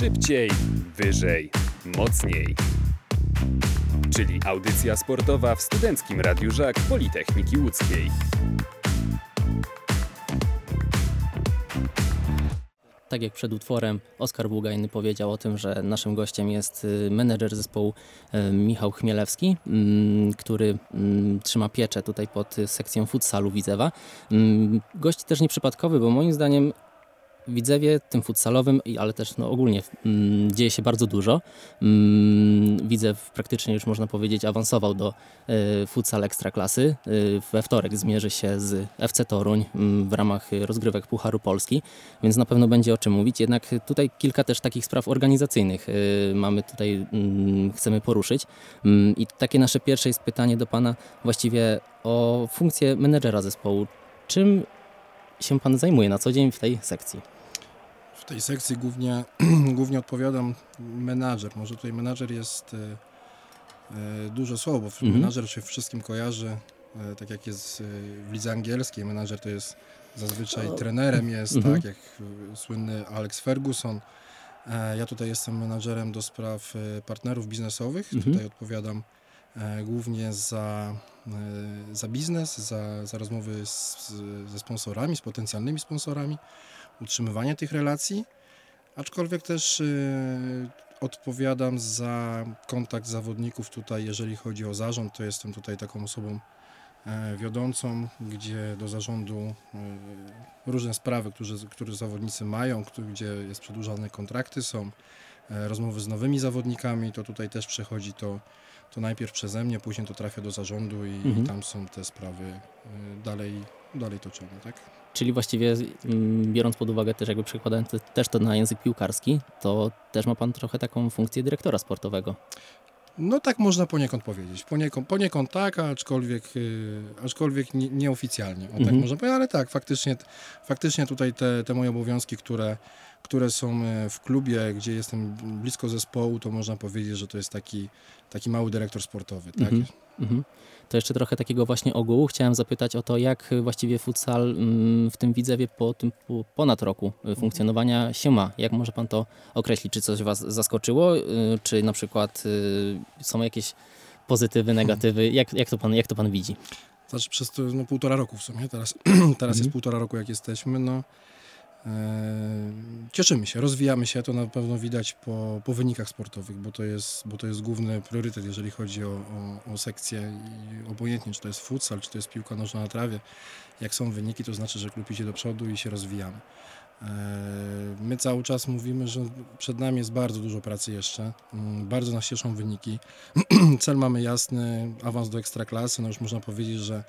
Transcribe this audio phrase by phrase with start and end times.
[0.00, 0.50] Szybciej,
[0.96, 1.50] wyżej,
[1.96, 2.54] mocniej.
[4.16, 8.10] Czyli audycja sportowa w Studenckim Radiu Żak Politechniki Łódzkiej.
[13.08, 17.56] Tak jak przed utworem Oskar Bługajny powiedział o tym, że naszym gościem jest y, menedżer
[17.56, 17.94] zespołu
[18.34, 23.92] y, Michał Chmielewski, mm, który mm, trzyma pieczę tutaj pod y, sekcją futsalu Widzewa.
[24.32, 26.72] Mm, Gość też nieprzypadkowy, bo moim zdaniem
[27.48, 31.40] Widzewie, tym futsalowym, ale też no, ogólnie mm, dzieje się bardzo dużo.
[31.82, 35.14] Mm, Widzew praktycznie już można powiedzieć awansował do
[35.82, 36.96] y, futsal ekstraklasy.
[37.06, 41.82] Y, we wtorek zmierzy się z FC Toruń mm, w ramach rozgrywek Pucharu Polski,
[42.22, 43.40] więc na pewno będzie o czym mówić.
[43.40, 48.46] Jednak tutaj kilka też takich spraw organizacyjnych y, mamy tutaj, mm, chcemy poruszyć.
[48.84, 53.86] Mm, I takie nasze pierwsze jest pytanie do Pana właściwie o funkcję menedżera zespołu.
[54.28, 54.62] Czym
[55.40, 57.37] się Pan zajmuje na co dzień w tej sekcji?
[58.28, 59.24] W tej sekcji głównie,
[59.78, 61.56] głównie odpowiadam menadżer.
[61.56, 62.76] Może tutaj menadżer jest e,
[64.26, 65.12] e, duże słowo, bo Mhm.
[65.12, 66.56] menadżer się wszystkim kojarzy,
[67.12, 67.82] e, tak jak jest
[68.28, 69.04] w lidze angielskiej.
[69.04, 69.76] Menadżer to jest
[70.16, 70.72] zazwyczaj O.
[70.74, 71.74] trenerem jest, Mhm.
[71.74, 71.96] tak jak
[72.54, 74.00] słynny Alex Ferguson.
[74.66, 76.74] E, ja tutaj jestem menadżerem do spraw
[77.06, 78.12] partnerów biznesowych.
[78.14, 78.32] Mhm.
[78.32, 79.02] Tutaj odpowiadam
[79.56, 80.94] e, głównie za,
[81.26, 84.12] e, za biznes, za, za rozmowy z,
[84.46, 86.38] ze sponsorami, z potencjalnymi sponsorami
[87.00, 88.24] utrzymywanie tych relacji,
[88.96, 90.68] aczkolwiek też y,
[91.00, 96.38] odpowiadam za kontakt zawodników tutaj, jeżeli chodzi o zarząd, to jestem tutaj taką osobą
[97.06, 99.78] e, wiodącą, gdzie do zarządu y,
[100.66, 104.90] różne sprawy, które, które zawodnicy mają, gdzie jest przedłużane kontrakty są,
[105.50, 108.40] e, rozmowy z nowymi zawodnikami, to tutaj też przechodzi to,
[108.94, 111.44] to najpierw przeze mnie, później to trafia do zarządu i, Mhm.
[111.44, 114.74] i tam są te sprawy y, dalej, dalej toczone, tak?
[115.18, 115.74] Czyli właściwie
[116.04, 120.26] mm, biorąc pod uwagę też jakby przekładając te- też to na język piłkarski, to też
[120.26, 122.36] ma Pan trochę taką funkcję dyrektora sportowego.
[123.18, 124.64] No tak można poniekąd powiedzieć.
[124.64, 128.64] Poniekąd, poniekąd tak, aczkolwiek, yy, aczkolwiek nie, nieoficjalnie.
[128.64, 129.00] O, tak Mhm.
[129.00, 130.16] można powiedzieć, ale tak, faktycznie,
[130.64, 132.76] faktycznie tutaj te, te moje obowiązki, które,
[133.22, 137.50] które są e, w klubie, gdzie jestem blisko zespołu, to można powiedzieć, że to jest
[137.50, 137.88] taki,
[138.30, 139.52] taki mały dyrektor sportowy.
[139.52, 139.62] Tak?
[139.62, 139.84] Mhm.
[140.20, 140.44] Mhm.
[140.88, 142.26] To jeszcze trochę takiego właśnie ogółu.
[142.26, 146.82] Chciałem zapytać o to, jak właściwie futsal mm, w tym Widzewie po tym po ponad
[146.82, 148.50] roku y, funkcjonowania się ma.
[148.58, 149.92] Jak może Pan to określić?
[149.92, 151.16] Czy coś Was zaskoczyło?
[151.16, 151.22] y,
[151.62, 153.74] Czy na przykład y, są jakieś
[154.26, 155.28] pozytywy, negatywy?
[155.30, 156.56] Jak, jak, to, pan, jak to Pan widzi?
[157.08, 158.94] Znaczy przez to, no, półtora roku w sumie, teraz,
[159.38, 159.72] teraz jest Mhm.
[159.72, 161.02] półtora roku jak jesteśmy, no
[163.12, 167.28] cieszymy się, rozwijamy się, to na pewno widać po, po wynikach sportowych, bo to, jest,
[167.28, 169.08] bo to jest główny priorytet, jeżeli chodzi o,
[169.66, 170.32] o, o sekcję
[170.86, 173.20] i obojętnie, czy to jest futsal, czy to jest piłka nożna na trawie,
[173.80, 176.36] jak są wyniki, to znaczy, że klub idzie do przodu i się rozwijamy.
[177.02, 177.06] E,
[178.00, 179.20] My cały czas mówimy, że
[179.58, 181.32] przed nami jest bardzo dużo pracy jeszcze.
[181.54, 182.98] Mm, Bardzo nas cieszą wyniki.
[183.80, 186.02] Cel mamy jasny, awans do ekstraklasy.
[186.02, 187.04] No już można powiedzieć, że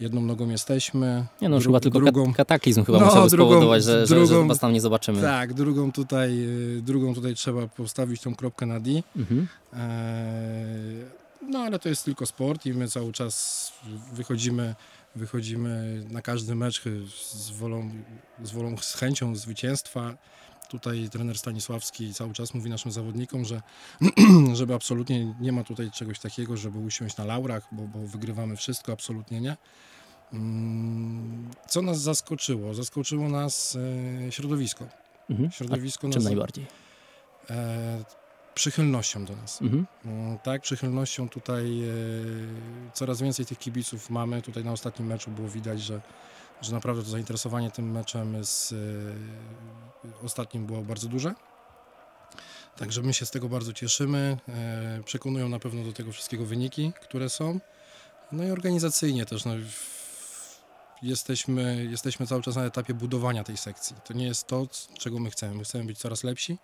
[0.00, 1.26] jedną nogą jesteśmy.
[1.42, 4.06] Nie no, już dru- chyba tylko drugą, kat- kataklizm chyba No, musiałby drugą- spowodować, że,
[4.06, 5.20] że, że drugą- Was tam nie zobaczymy.
[5.22, 6.38] Tak, drugą tutaj,
[6.78, 8.90] y, drugą tutaj trzeba postawić tą kropkę na D.
[9.16, 9.48] Mhm.
[9.72, 13.72] Eee, No ale to jest tylko sport i my cały czas
[14.12, 14.74] wychodzimy,
[15.16, 16.82] wychodzimy na każdy mecz
[17.34, 17.90] z wolą,
[18.44, 20.14] z wolą, z chęcią zwycięstwa.
[20.68, 23.62] Tutaj trener Stanisławski cały czas mówi naszym zawodnikom, że
[24.54, 28.92] żeby absolutnie nie ma tutaj czegoś takiego, żeby usiąść na laurach, bo, bo wygrywamy wszystko,
[28.92, 29.56] absolutnie nie.
[30.32, 32.74] Mm, Co nas zaskoczyło?
[32.74, 33.76] Zaskoczyło nas
[34.28, 34.84] e, środowisko.
[35.30, 35.50] Mhm.
[35.50, 36.66] Środowisko A czym nas najbardziej?
[37.50, 38.04] e,
[38.54, 39.62] przychylnością do nas.
[39.62, 39.86] Mhm.
[40.04, 41.92] Mm, Tak, przychylnością tutaj e,
[42.94, 44.42] coraz więcej tych kibiców mamy.
[44.42, 46.00] Tutaj na ostatnim meczu było widać, że,
[46.62, 48.74] że naprawdę to zainteresowanie tym meczem z
[50.24, 51.34] ostatnim było bardzo duże.
[52.76, 54.36] Także my się z tego bardzo cieszymy.
[55.04, 57.60] Przekonują na pewno do tego wszystkiego wyniki, które są.
[58.32, 59.44] No i organizacyjnie też.
[59.44, 59.52] No,
[61.02, 63.96] jesteśmy, jesteśmy cały czas na etapie budowania tej sekcji.
[64.04, 64.66] To nie jest to,
[64.98, 65.54] czego my chcemy.
[65.54, 66.58] My chcemy być coraz lepsi.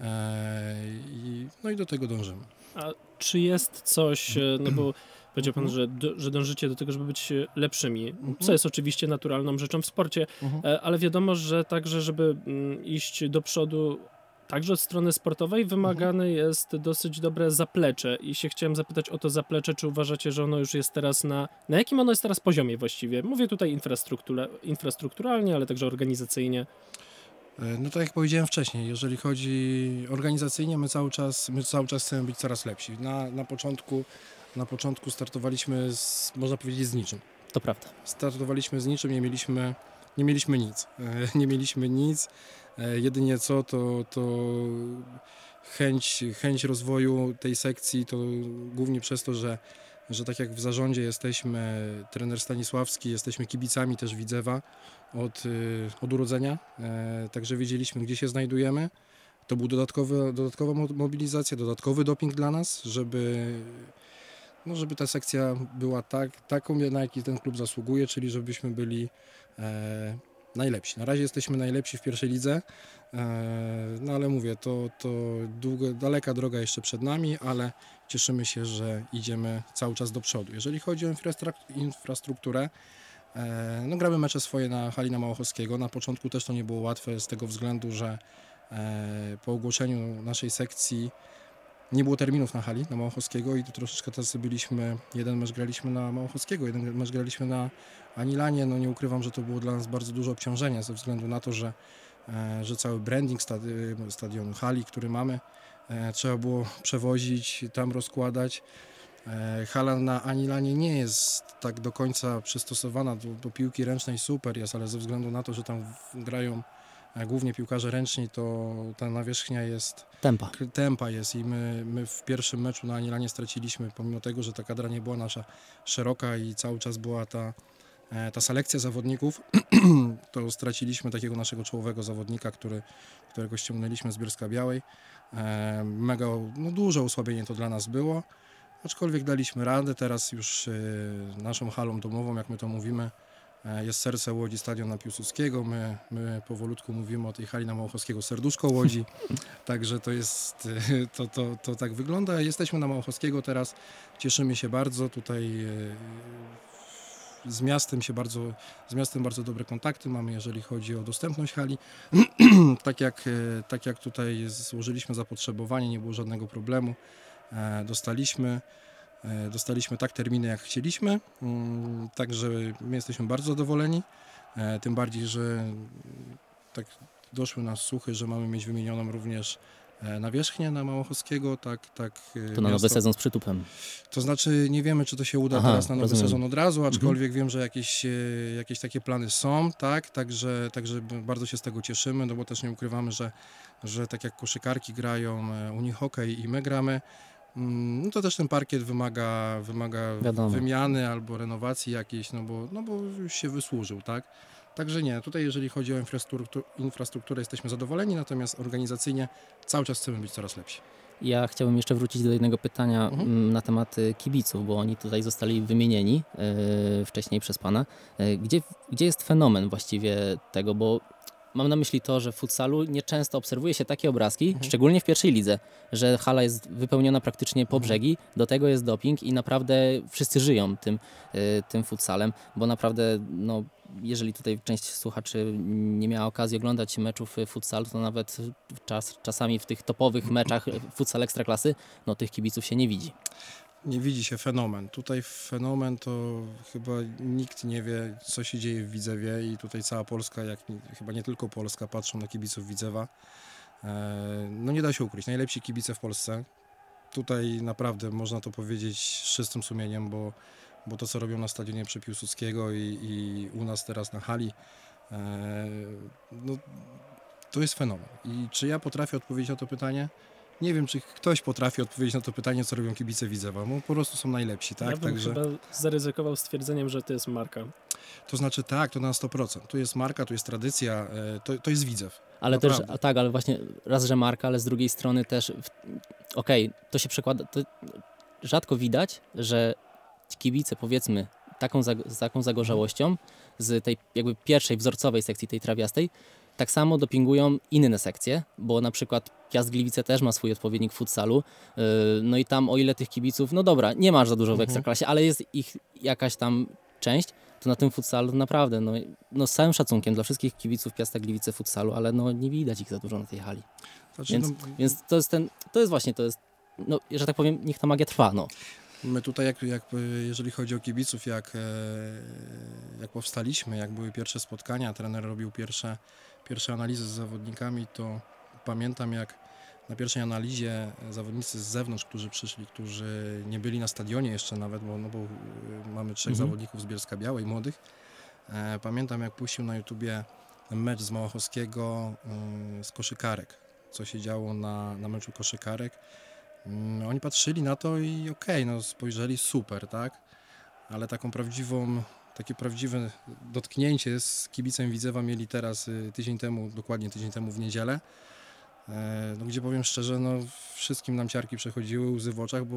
[0.00, 0.74] E,
[1.10, 2.42] i, no i do tego dążymy.
[2.74, 4.94] A czy jest coś, e, no bo
[5.34, 6.00] powiedział pan, Mhm.
[6.00, 8.36] że, że dążycie do tego, żeby być e, lepszymi, Mhm.
[8.40, 10.26] co jest oczywiście naturalną rzeczą w sporcie,
[10.64, 13.98] e, ale wiadomo, że także, żeby mm, iść do przodu
[14.52, 19.30] także od strony sportowej, wymagane jest dosyć dobre zaplecze i się chciałem zapytać o to
[19.30, 22.76] zaplecze, czy uważacie, że ono już jest teraz na, na jakim ono jest teraz poziomie
[22.76, 23.22] właściwie?
[23.22, 26.66] Mówię tutaj infrastruktura, infrastrukturalnie, ale także organizacyjnie.
[27.58, 32.06] E, No tak jak powiedziałem wcześniej, jeżeli chodzi organizacyjnie, my cały czas, my cały czas
[32.06, 32.92] chcemy być coraz lepsi.
[33.00, 34.04] Na, na, początku,
[34.56, 37.18] na początku startowaliśmy, z, można powiedzieć, z niczym.
[37.52, 37.88] To prawda.
[38.04, 39.74] Startowaliśmy z niczym, nie mieliśmy
[40.18, 40.86] nie mieliśmy nic.
[40.98, 41.04] E,
[41.38, 42.28] nie mieliśmy nic.
[42.78, 44.48] E, jedynie co to, to
[45.76, 48.16] chęć, chęć rozwoju tej sekcji, to
[48.74, 49.58] głównie przez to, że,
[50.10, 54.62] że tak jak w zarządzie jesteśmy, trener Stanisławski, jesteśmy kibicami też Widzewa
[55.14, 58.90] od, y, od urodzenia, e, także wiedzieliśmy, gdzie się znajdujemy.
[59.46, 63.54] To był dodatkowy, dodatkowa mobilizacja, dodatkowy doping dla nas, żeby,
[64.66, 69.08] no żeby ta sekcja była tak, taką, na jaki ten klub zasługuje, czyli żebyśmy byli
[69.58, 70.18] e,
[70.56, 70.98] najlepsi.
[70.98, 72.62] Na razie jesteśmy najlepsi w pierwszej lidze,
[73.14, 73.22] e,
[74.00, 75.08] no ale mówię, to, to
[75.60, 77.72] długo, daleka droga jeszcze przed nami, ale
[78.08, 80.54] cieszymy się, że idziemy cały czas do przodu.
[80.54, 81.10] Jeżeli chodzi o
[81.76, 82.70] infrastrukturę,
[83.36, 85.78] e, no gramy mecze swoje na Halina Małochowskiego.
[85.78, 88.18] Na początku też to nie było łatwe z tego względu, że
[88.72, 91.10] e, po ogłoszeniu naszej sekcji
[91.92, 96.12] nie było terminów na hali, na Małochowskiego i troszeczkę tacy byliśmy, jeden mecz graliśmy na
[96.12, 97.70] Małochowskiego, jeden mecz graliśmy na
[98.16, 101.40] Anilanie, no nie ukrywam, że to było dla nas bardzo duże obciążenie ze względu na
[101.40, 101.72] to, że,
[102.28, 103.68] e, że cały branding stadi
[104.08, 105.40] stadionu hali, który mamy,
[105.88, 108.62] e, trzeba było przewozić, tam rozkładać.
[109.26, 114.56] E, hala na Anilanie nie jest tak do końca przystosowana do, do piłki ręcznej, super
[114.56, 115.84] jest, ale ze względu na to, że tam
[116.14, 116.62] grają
[117.26, 120.06] głównie piłkarze ręczni, to ta nawierzchnia jest...
[120.20, 120.50] Tempa.
[120.72, 124.62] Tempa jest i my, my w pierwszym meczu na Anilanie straciliśmy, pomimo tego, że ta
[124.62, 125.44] kadra nie była nasza
[125.84, 127.54] szeroka i cały czas była ta,
[128.12, 129.40] e, ta selekcja zawodników,
[130.32, 132.82] to straciliśmy takiego naszego czołowego zawodnika, który,
[133.30, 134.82] którego ściągnęliśmy z Bielska Białej.
[135.34, 136.26] E, mega,
[136.56, 138.22] no duże osłabienie to dla nas było,
[138.84, 140.72] aczkolwiek daliśmy radę, teraz już e,
[141.42, 143.10] naszą halą domową, jak my to mówimy,
[143.64, 145.64] jest serce Łodzi, stadion na Piłsudskiego.
[145.64, 149.04] My, my powolutku mówimy o tej hali na Małachowskiego, serduszko Łodzi.
[149.64, 152.40] Także to jest, e, to, to, to tak wygląda.
[152.40, 153.74] Jesteśmy na Małachowskiego teraz,
[154.18, 155.08] cieszymy się bardzo.
[155.08, 155.64] Tutaj
[157.46, 158.40] e, z miastem się bardzo,
[158.88, 161.78] z miastem bardzo dobre kontakty mamy, jeżeli chodzi o dostępność hali.
[162.84, 163.22] tak, jak,
[163.68, 166.94] tak jak tutaj złożyliśmy zapotrzebowanie, nie było żadnego problemu.
[167.84, 168.60] Dostaliśmy.
[169.24, 172.48] E, dostaliśmy tak terminy, jak chcieliśmy, mm, także
[172.80, 174.02] my jesteśmy bardzo zadowoleni.
[174.56, 175.64] E, tym bardziej, że
[176.72, 176.86] tak
[177.32, 179.58] doszły nas słuchy, że mamy mieć wymienioną również
[180.02, 182.20] e, nawierzchnię na Małochowskiego, tak, tak.
[182.54, 183.64] To na nowy sezon z przytupem.
[184.10, 186.28] To znaczy nie wiemy, czy to się uda Aha, teraz na nowy rozumiem.
[186.28, 186.94] sezon od razu, mhm.
[186.94, 187.38] aczkolwiek mhm.
[187.38, 188.06] wiem, że jakieś,
[188.56, 192.62] jakieś takie plany są, tak, także, także bardzo się z tego cieszymy, no bo też
[192.62, 193.32] nie ukrywamy, że,
[193.84, 197.00] że tak jak koszykarki grają unihokej i my gramy,
[197.56, 200.00] no to też ten parkiet wymaga, wymaga
[200.48, 204.24] wymiany albo renowacji jakiejś, no bo, no bo już się wysłużył, tak?
[204.74, 209.28] Także nie, tutaj jeżeli chodzi o infrastrukturę, infrastrukturę jesteśmy zadowoleni, natomiast organizacyjnie
[209.66, 210.80] cały czas chcemy być coraz lepsi.
[211.22, 213.20] Ja chciałbym jeszcze wrócić do jednego pytania mhm.
[213.20, 217.86] Mm, na temat y, kibiców, bo oni tutaj zostali wymienieni yy, wcześniej przez Pana.
[218.18, 218.62] Yy, gdzie,
[218.92, 220.16] gdzie jest fenomen właściwie
[220.52, 221.00] tego, bo
[221.54, 224.64] Mam na myśli to, że w futsalu nieczęsto obserwuje się takie obrazki, mhm.
[224.64, 225.58] szczególnie w pierwszej lidze,
[225.92, 227.82] że hala jest wypełniona praktycznie po mhm.
[227.82, 229.74] brzegi, do tego jest doping i naprawdę
[230.10, 230.98] wszyscy żyją tym,
[231.34, 233.62] y, tym futsalem, bo naprawdę no,
[234.02, 235.54] jeżeli tutaj część słuchaczy
[235.98, 238.36] nie miała okazji oglądać meczów futsalu, to nawet
[238.86, 241.74] czas, czasami w tych topowych meczach futsal ekstraklasy,
[242.06, 243.12] no tych kibiców się nie widzi
[243.84, 244.88] nie widzi się fenomen.
[244.88, 246.42] Tutaj fenomen to
[246.72, 250.60] chyba nikt nie wie, co się dzieje w Widzewie i tutaj cała Polska, jak
[250.98, 253.08] chyba nie tylko Polska, patrzą na kibiców Widzewa.
[253.84, 256.44] E, no nie da się ukryć, najlepsi kibice w Polsce.
[257.12, 260.32] Tutaj naprawdę można to powiedzieć z czystym sumieniem, bo,
[260.86, 264.52] bo to, co robią na stadionie przy Piłsudskiego i, i u nas teraz na hali,
[265.12, 265.16] e,
[266.32, 266.56] no,
[267.50, 268.08] to jest fenomen.
[268.24, 270.08] I czy ja potrafię odpowiedzieć na to pytanie?
[270.62, 273.94] Nie wiem, czy ktoś potrafi odpowiedzieć na to pytanie, co robią kibice Widzewa, bo po
[273.94, 274.90] prostu są najlepsi, tak?
[274.90, 275.34] Ja bym Także...
[275.34, 277.64] chyba zaryzykował stwierdzeniem, że to jest marka.
[278.28, 279.66] To znaczy tak, to na 100%.
[279.66, 282.20] Tu jest marka, tu jest tradycja, e, to, to jest Widzew.
[282.40, 282.86] Ale Naprawdę.
[282.86, 285.52] też, tak, ale właśnie raz, że marka, ale z drugiej strony też,
[286.34, 287.60] okej, okay, to się przekłada, to
[288.42, 289.74] rzadko widać, że
[290.38, 291.26] kibice, powiedzmy,
[291.58, 293.16] taką, z taką zagorzałością
[293.58, 296.10] z tej jakby pierwszej wzorcowej sekcji, tej trawiastej,
[296.56, 300.96] tak samo dopingują inne sekcje, bo na przykład Piast Gliwice też ma swój odpowiednik w
[300.96, 301.42] futsalu.
[301.76, 301.84] Yy,
[302.22, 304.64] no i tam o ile tych kibiców, no dobra, nie masz za dużo w mhm.
[304.68, 306.66] Ekstraklasie, ale jest ich jakaś tam
[307.00, 307.28] część,
[307.60, 308.92] to na tym futsalu naprawdę, no,
[309.32, 312.88] no z całym szacunkiem dla wszystkich kibiców Piasta Gliwice futsalu, ale no nie widać ich
[312.88, 313.62] za dużo na tej hali.
[314.14, 314.54] Znaczy, więc, no...
[314.78, 316.38] więc to jest ten, to jest właśnie, to jest,
[316.88, 318.48] no, że tak powiem, niech ta magia trwa, no.
[319.04, 319.82] My tutaj, jak, jak,
[320.26, 321.58] jeżeli chodzi o kibiców, jak, e,
[323.00, 325.98] jak powstaliśmy, jak były pierwsze spotkania, trener robił pierwsze
[326.44, 328.20] pierwsze analizy z zawodnikami, to
[328.64, 329.34] pamiętam jak
[329.88, 334.82] na pierwszej analizie zawodnicy z zewnątrz, którzy przyszli, którzy nie byli na stadionie jeszcze nawet,
[334.82, 335.26] bo, no bo y,
[335.94, 336.48] mamy trzech mhm.
[336.48, 337.78] zawodników z Bielska Białej, młodych,
[338.48, 340.24] E, pamiętam jak puścił na YouTubie
[340.70, 342.14] mecz z Małachowskiego
[342.80, 343.58] y, z koszykarek,
[343.90, 345.98] co się działo na, na meczu koszykarek.
[346.66, 350.20] Mm, Oni patrzyli na to i okej, no spojrzeli super, tak?
[350.88, 352.02] Ale taką prawdziwą,
[352.34, 353.10] takie prawdziwe
[353.52, 358.00] dotknięcie z kibicem Widzewa mieli teraz y, tydzień temu, dokładnie tydzień temu w niedzielę.
[358.88, 360.38] E, No, gdzie powiem szczerze, no
[360.74, 362.76] wszystkim nam ciarki przechodziły, łzy w oczach, bo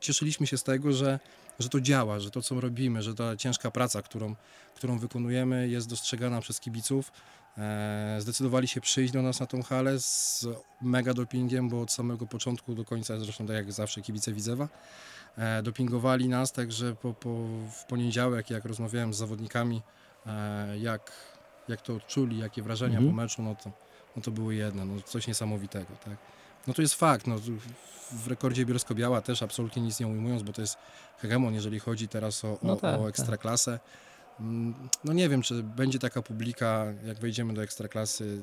[0.00, 1.18] cieszyliśmy się z tego, że,
[1.60, 4.34] że to działa, że to co robimy, że ta ciężka praca, którą,
[4.74, 7.12] którą wykonujemy jest dostrzegana przez kibiców.
[7.58, 10.46] E, Zdecydowali się przyjść do nas na tą halę z
[10.82, 14.68] mega dopingiem, bo od samego początku do końca, zresztą tak jak zawsze kibice Widzewa,
[15.38, 17.28] e, dopingowali nas, także po, po,
[17.70, 19.82] w poniedziałek, jak rozmawiałem z zawodnikami,
[20.26, 21.12] e, jak,
[21.68, 23.16] jak to odczuli, jakie wrażenia Mhm.
[23.16, 23.70] po meczu, no to,
[24.16, 26.16] no to były jedne, no coś niesamowitego, tak.
[26.66, 27.36] No to jest fakt, no,
[28.12, 30.76] w rekordzie Bielsko-Biała też absolutnie nic nie ujmując, bo to jest
[31.18, 33.08] hegemon, jeżeli chodzi teraz o, o, No tak, o tak.
[33.08, 33.78] ekstraklasę.
[34.40, 34.74] Mm,
[35.04, 38.42] No nie wiem, czy będzie taka publika, jak wejdziemy do ekstraklasy,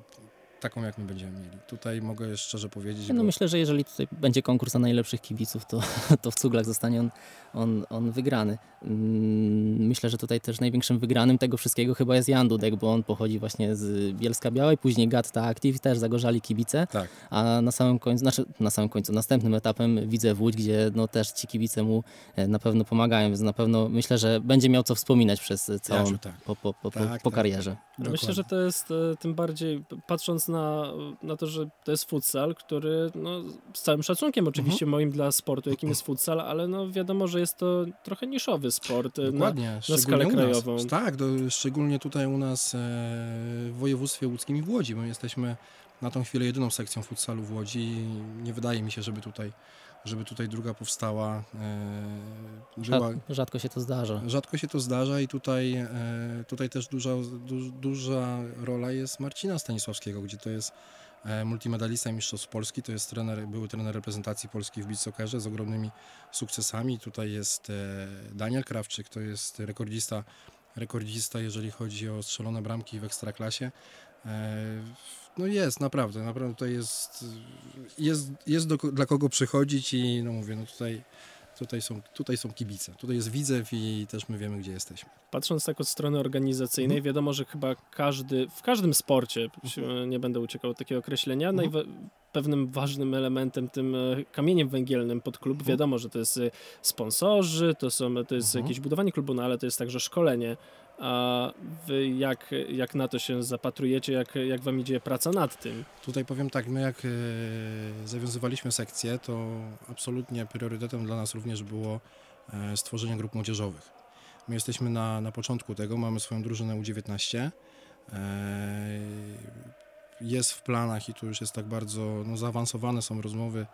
[0.59, 1.57] taką jak my będziemy mieli.
[1.67, 5.65] Tutaj mogę szczerze powiedzieć, No bo myślę, że jeżeli tutaj będzie konkurs na najlepszych kibiców,
[5.65, 5.79] to,
[6.21, 7.11] to w Cuglach zostanie on,
[7.53, 8.57] on, on wygrany.
[8.83, 13.03] Mm, Myślę, że tutaj też największym wygranym tego wszystkiego chyba jest Jan Dudek, bo on
[13.03, 17.09] pochodzi właśnie z Bielska Białej, później Gatta Active, też zagorzali kibice, tak.
[17.29, 21.31] a na samym końcu, znaczy na samym końcu, następnym etapem widzę Łódź, gdzie no też
[21.31, 22.03] ci kibice mu
[22.35, 25.99] e, na pewno pomagają, więc na pewno myślę, że będzie miał co wspominać przez całą,
[26.01, 26.41] Jasne, tak.
[26.41, 27.35] po, po, po, Tak, po tak.
[27.35, 27.75] karierze.
[27.99, 29.95] Ale Myślę, że to jest e, tym bardziej, p-
[30.47, 33.41] patrząc na, na to, że to jest futsal, który no,
[33.73, 34.91] z całym szacunkiem oczywiście Mhm.
[34.91, 39.19] moim dla sportu, jakim jest futsal, ale no wiadomo, że jest to trochę niszowy sport.
[39.19, 40.63] e, Na, Dokładnie, skalę szczególnie u nas.
[40.63, 40.85] krajową.
[40.87, 44.95] Tak, do, szczególnie tutaj u nas e, w województwie łódzkim i w Łodzi.
[44.95, 45.55] My jesteśmy
[46.01, 48.07] na tą chwilę jedyną sekcją futsalu w Łodzi i
[48.43, 49.51] nie wydaje mi się, żeby tutaj,
[50.07, 51.43] żeby tutaj druga powstała.
[51.55, 54.21] E, była, Rzad, rzadko się to zdarza.
[54.27, 55.87] Rzadko się to zdarza i tutaj, e,
[56.47, 57.09] tutaj też duża,
[57.45, 60.71] du, duża rola jest Marcina Stanisławskiego, gdzie to jest
[61.25, 65.47] e, multimedalista mistrzostw Polski, to jest trener, były trener reprezentacji Polski w beach soccerze z
[65.47, 65.91] ogromnymi
[66.31, 66.99] sukcesami.
[66.99, 67.71] Tutaj jest
[68.33, 70.23] Daniel Krawczyk, to jest rekordzista,
[70.75, 73.71] rekordzista jeżeli chodzi o strzelone bramki w Ekstraklasie.
[75.37, 77.25] E, No jest, naprawdę, naprawdę tutaj jest,
[77.97, 81.03] jest, jest do, dla kogo przychodzić i no mówię, no tutaj
[81.59, 85.09] Tutaj są, tutaj są kibice, tutaj jest widzew i też my wiemy, gdzie jesteśmy.
[85.31, 87.03] Patrząc tak od strony organizacyjnej, Mhm.
[87.05, 91.69] wiadomo, że chyba każdy, w każdym sporcie, się- nie będę uciekał od takiego określenia, Mhm.
[91.71, 91.89] najwa-
[92.33, 93.99] pewnym ważnym elementem, tym e,
[94.31, 95.67] kamieniem węgielnym pod klub, Mhm.
[95.73, 96.51] wiadomo, że to jest e,
[96.81, 98.65] sponsorzy, to, są, to jest Mhm.
[98.65, 100.57] jakieś budowanie klubu, no ale to jest także szkolenie.
[100.99, 101.51] A
[101.87, 105.85] wy jak, jak na to się zapatrujecie, jak, jak wam idzie praca nad tym?
[106.05, 107.09] Tutaj powiem tak, my jak e,
[108.07, 109.47] zawiązywaliśmy sekcję, to
[109.89, 111.99] absolutnie priorytetem dla nas również było
[112.53, 113.89] e, stworzenie grup młodzieżowych.
[114.47, 117.37] My jesteśmy na, na początku tego, mamy swoją drużynę U19.
[117.39, 117.49] E,
[120.21, 123.65] jest w planach i tu już jest tak bardzo no, zaawansowane są rozmowy,